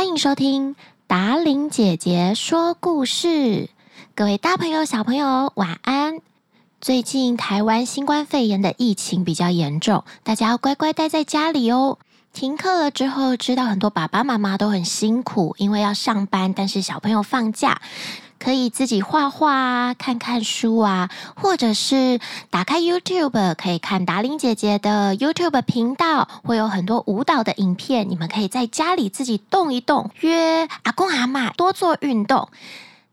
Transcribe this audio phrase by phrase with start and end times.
[0.00, 0.76] 欢迎收听
[1.06, 3.68] 达玲姐姐说故事。
[4.14, 6.22] 各位大朋友、小朋友，晚安。
[6.80, 11.98] 最近台湾新冠肺炎的疫情比较严重，大家要乖乖待在家里哦。
[12.32, 17.82] 停课了之后，知道很多爸爸妈妈都很辛苦，因为要上班，但是小朋友放假。
[18.42, 32.48] 可以自己画画啊，看看书啊，或者是打开 YouTube，可以看达玲姐姐的 YouTube 频道，会有很多舞蹈的影片，你们可以在家里自己动一动，约阿公阿嬷多做运动。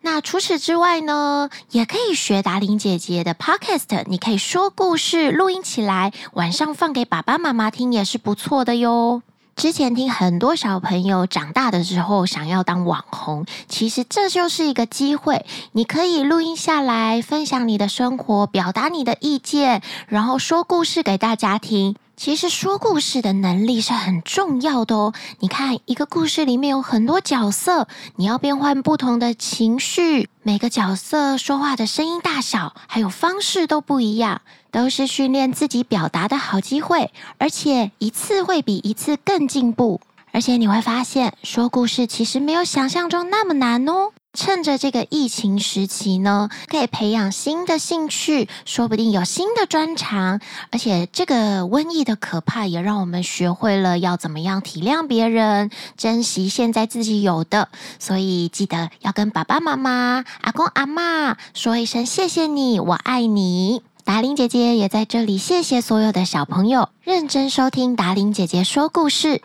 [0.01, 9.21] 那除此之外呢，也可以学达玲姐姐的 Podcast，你可以说故事，录音起来，晚上放给爸爸妈妈听也是不错的哟。
[9.57, 21.95] 之前听很多小朋友长大的时候想要当网红，其实这就是一个机会，你可以录音下来，分享你的生活，表达你的意见，然后说故事给大家听。
[22.17, 25.13] 其实说故事的能力是很重要的哦。
[25.39, 40.01] 你看，一个故事里面有很多角色，你要变换不同的情绪，每个角色说话的声音大小还有方式都不一样，都是训练自己表达的好机会，而且一次会比一次更进步。
[40.31, 44.11] 而且你会发现，说故事其实没有想象中那么难哦。
[44.37, 50.39] 趁着这个疫情时期呢，可以培养新的兴趣，说不定有新的专长。
[50.71, 57.69] 而且这个瘟疫的可怕，也让我们学会了要怎么样体谅别人，珍惜现在自己有的。
[57.97, 63.81] 所以记得要跟爸爸妈妈、阿公阿嬷说一声谢谢你，我爱你。
[64.03, 69.41] 达玲姐姐也在这里谢谢所有的小朋友，认真收听达玲姐姐说故事。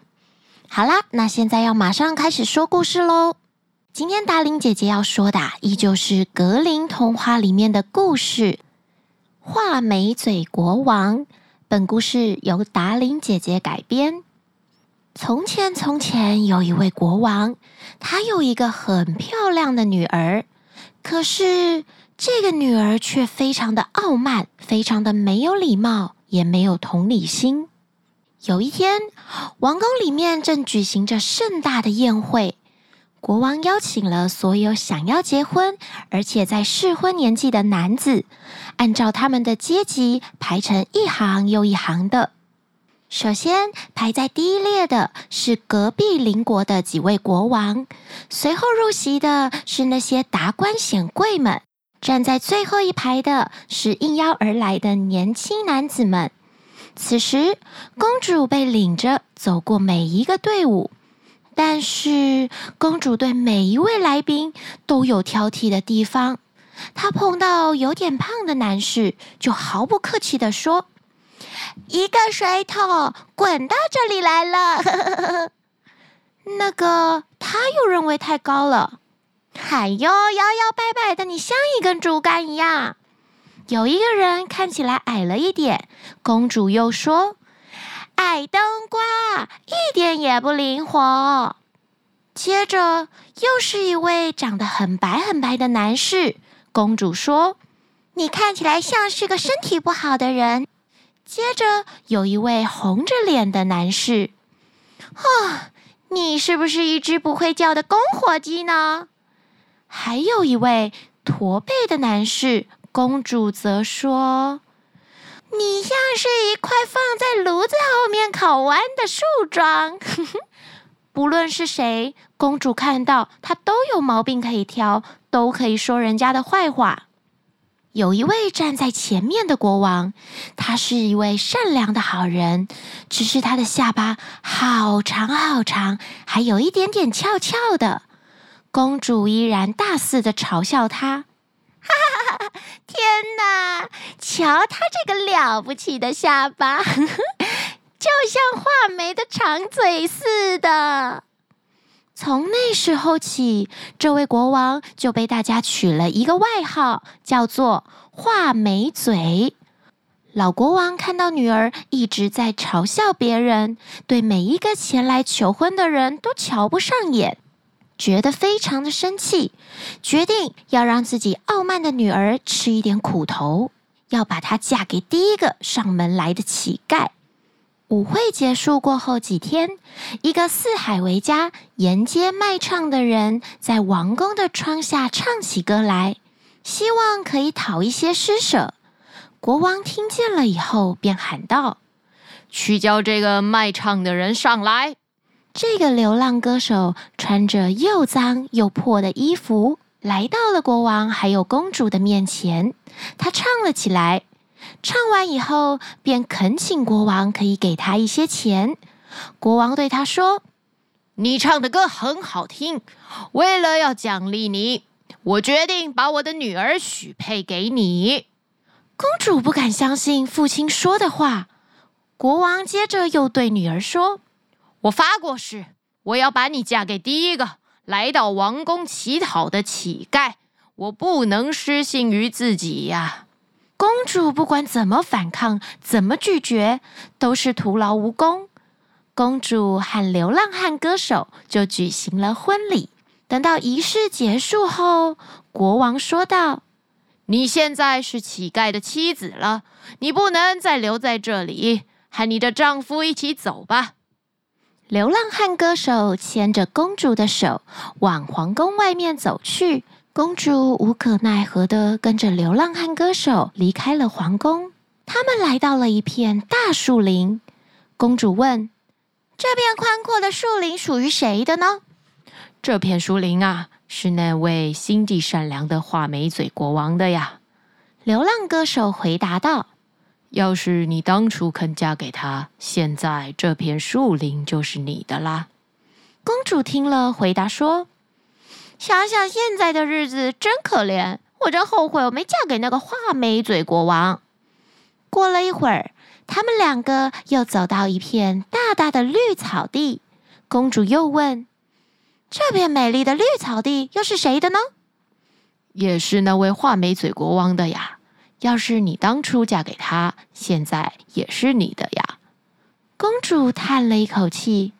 [0.68, 3.41] 好啦，那现在要马上开始说故事喽。
[3.92, 8.52] 今天达伶姐姐要说的，依旧是格林童话里面的故事
[9.38, 11.18] 《画眉嘴国王》。
[11.68, 14.24] 本故事由达伶姐姐改编。
[15.14, 17.56] 从前，从前有一位国王，
[18.00, 20.46] 他有一个很漂亮的女儿，
[21.02, 21.84] 可是
[22.16, 27.68] 这个女儿却非常的傲慢，非常的没有礼貌，也没有同理心。
[28.46, 29.02] 有一天，
[29.58, 32.56] 王宫里面正举行着盛大的宴会。
[33.22, 35.78] 国王邀请了所有想要结婚，
[36.10, 38.24] 而且在适婚年纪的男子，
[38.78, 42.30] 按照他们的阶级排成一行又一行的。
[43.08, 47.86] 首先排在第一列的是隔壁邻国的几位国王，
[48.28, 51.62] 随后入席的是那些达官显贵们，
[52.00, 56.32] 站在最后一排的是应邀而来的年轻男子们。
[56.96, 57.56] 此时，
[57.96, 60.90] 公主被领着走过每一个队伍。
[61.54, 62.48] 但是，
[62.78, 64.54] 公主对每一位来宾
[64.86, 66.38] 都有挑剔的地方。
[66.94, 70.86] 她碰到有点胖的男士，就毫不客气地说
[71.88, 75.50] ：“一个水桶，滚到这里来了。
[76.58, 78.98] ”那个，他又认为太高了。
[79.70, 82.96] 哎呦，摇摇摆摆的，你像一根竹竿一样。
[83.68, 85.88] 有一个人看起来矮了一点，
[86.22, 87.36] 公主又说。
[88.16, 91.56] 矮冬瓜一点也不灵活。
[92.34, 93.08] 接着
[93.40, 96.36] 又是一位长得很白很白的男士。
[96.72, 97.56] 公主说
[98.14, 100.66] ：“你看起来像是个身体不好的人。”
[101.24, 104.30] 接着有一位红着脸的男士。
[105.14, 105.70] “啊，
[106.08, 109.08] 你是不是一只不会叫的公火鸡呢？”
[109.86, 110.92] 还有一位
[111.24, 112.66] 驼背的男士。
[112.90, 114.60] 公主则说。
[115.58, 119.98] 你像是一块放在炉子后面烤完的树桩。
[121.12, 127.04] 不论是谁，公主看到他都有毛病可以挑，都可以说人家的坏话。
[127.92, 130.14] 有一位站在前面的国王，
[130.56, 132.66] 他是一位善良的好人，
[133.10, 138.02] 只是他的下巴好长好长，还有一点点翘翘的。
[138.70, 141.26] 公主依然大肆的嘲笑他。
[141.84, 142.60] 哈哈哈哈！
[144.34, 147.06] 瞧他这个了不起的下巴，呵呵，
[147.98, 151.22] 就像画眉的长嘴似的。
[152.14, 153.68] 从那时候起，
[153.98, 159.54] 这位国王就被大家取了一个外号，叫做“画眉嘴”。
[160.32, 167.36] 老国王看到女儿一直在嘲笑别人，对每一个前来求婚的人都瞧不上眼。
[167.98, 169.52] 觉得非常的生气，
[170.02, 173.70] 决定要让自己傲慢的女儿吃一点苦头，
[174.12, 177.08] 要把她嫁给第一个上门来的乞丐。
[177.88, 179.68] 舞会结束过后几天，
[180.22, 186.16] 一个四海为家、沿街卖唱的人在王宫的窗下唱起歌来，
[186.64, 188.72] 希望可以讨一些施舍。
[189.40, 191.78] 国王听见了以后，便喊道
[192.48, 194.94] ：“去叫这个卖唱的人上来。”
[195.52, 202.74] 这个流浪歌手穿着又脏又破的衣服，来到了国王还有公主的面前。
[203.16, 204.24] 他唱了起来，
[204.82, 208.76] 唱完以后便恳请国王可以给他一些钱。
[209.38, 210.42] 国王对他说
[211.14, 212.80] ：“你唱的歌很好听，
[213.30, 214.82] 为了要奖励你，
[215.22, 218.26] 我决定把我的女儿许配给你。”
[218.96, 221.46] 公主不敢相信父亲说的话。
[222.16, 224.20] 国王接着又对女儿说
[224.82, 225.66] ：“我发过誓，
[226.02, 230.34] 我要把你嫁给第一个来到王宫乞讨的乞丐。
[230.74, 233.26] 我不能失信于自己呀！”
[233.76, 236.80] 公主不管怎么反抗，怎么拒绝，
[237.18, 238.48] 都是徒劳无功。
[239.14, 242.88] 公主和流浪汉歌手就举行了婚礼。
[243.28, 245.18] 等到仪式结束后，
[245.50, 246.62] 国王说道
[247.26, 249.64] ：“你现在是乞丐的妻子了，
[249.98, 251.82] 你不能再留在这里。”
[252.14, 253.94] 和你的丈夫一起走吧。
[254.92, 257.62] 流浪汉歌手牵着公主的手
[258.00, 264.70] 往皇宫外面走去，公主无可奈何的跟着流浪汉歌手离开了皇宫。
[265.06, 267.40] 他们来到了一片大树林，
[267.96, 268.68] 公主问
[269.38, 271.78] ：“这片宽阔的树林属于谁的呢
[272.60, 277.40] ？”“这片树林啊，是那位心地善良的画眉嘴国王的呀。”
[278.04, 279.68] 流浪歌手回答道。
[280.32, 285.48] 要是你当初肯嫁给他，现在这片树林就是你的啦。
[286.24, 287.86] 公主听了，回答说
[288.78, 294.22] ：“想想现在的日子真可怜，我真后悔我没嫁给那个画眉嘴国王。”
[295.10, 295.90] 过了一会儿，
[296.26, 300.00] 他们两个又走到一片大大的绿草地。
[300.48, 301.46] 公主又问
[302.30, 304.58] ：“这片美丽的绿草地又是谁的呢
[305.74, 307.98] ？”“也是那位画眉嘴国王的呀。”
[308.42, 312.18] 要是你当初嫁给他，现在也是你的呀。
[312.96, 314.72] 公主叹了一口气。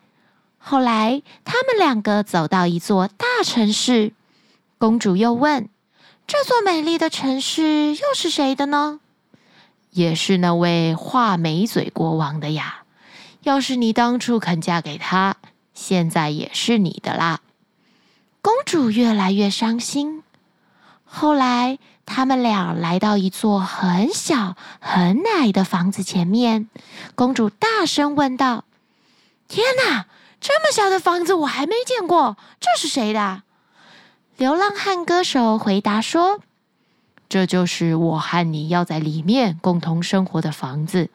[0.57, 4.13] 后来，他们两个走到一座大城市。
[4.77, 5.69] 公主又问
[6.27, 8.99] ：“这座美丽的城市又是谁的呢？”
[9.91, 12.83] 也是那位画眉嘴国王的呀。
[13.43, 15.35] 要是你当初肯嫁给他，
[15.73, 17.41] 现在也是你的啦。
[18.41, 20.22] 公主越来越伤心。
[21.15, 21.77] 后来，
[22.07, 26.67] 他们俩来到一座很小很矮的房子前面，
[27.13, 28.63] 公主大声问道
[29.47, 30.07] ：“天哪，
[30.41, 33.43] 这么小的房子我还没见过，这是谁的？”
[34.37, 36.39] 流浪汉歌手回答说
[37.29, 41.11] ：“这就是我和你要在里面共同生活的房子。”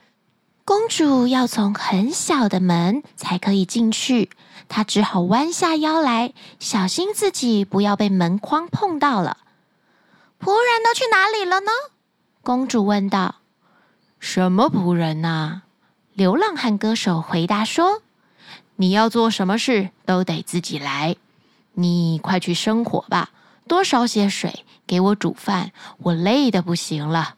[0.64, 4.30] 公主要从很小的门才可以进去，
[4.68, 9.38] 她只好弯下腰来，小心自己不要被门框碰到了。
[10.40, 11.70] 仆人都去哪里了呢？
[12.42, 13.36] 公主问道。
[14.20, 15.62] 什么仆人呐？
[16.14, 18.02] 流浪汉歌手回答说
[18.76, 21.16] ：“你要做什么事都得自己来。
[21.74, 23.30] 你快去生火吧，
[23.68, 27.36] 多烧些水给我煮饭，我累得不行了。”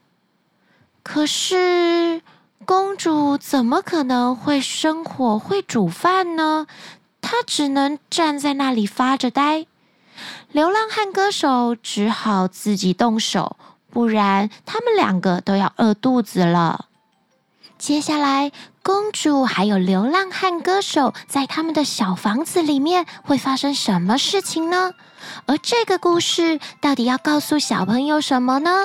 [1.02, 2.23] 可是
[2.64, 6.67] 公主怎么可能会生火、会煮饭呢？
[7.20, 9.67] 她只能站在那里发着呆。
[10.53, 13.57] 流浪汉歌手只好自己动手，
[13.91, 16.87] 不然他们两个都要饿肚子了。
[17.79, 18.53] 接下来，
[18.83, 24.93] 公主还有流浪汉歌手在他们的小房子里面会发生什么事情呢？
[25.47, 28.85] 而这个故事到底要告诉小朋友什么呢？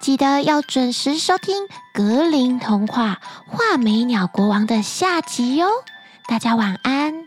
[0.00, 1.64] 记得要准时收听
[1.94, 5.68] 《格林童话》画眉鸟国王的下集哟！
[6.28, 7.25] 大家晚安。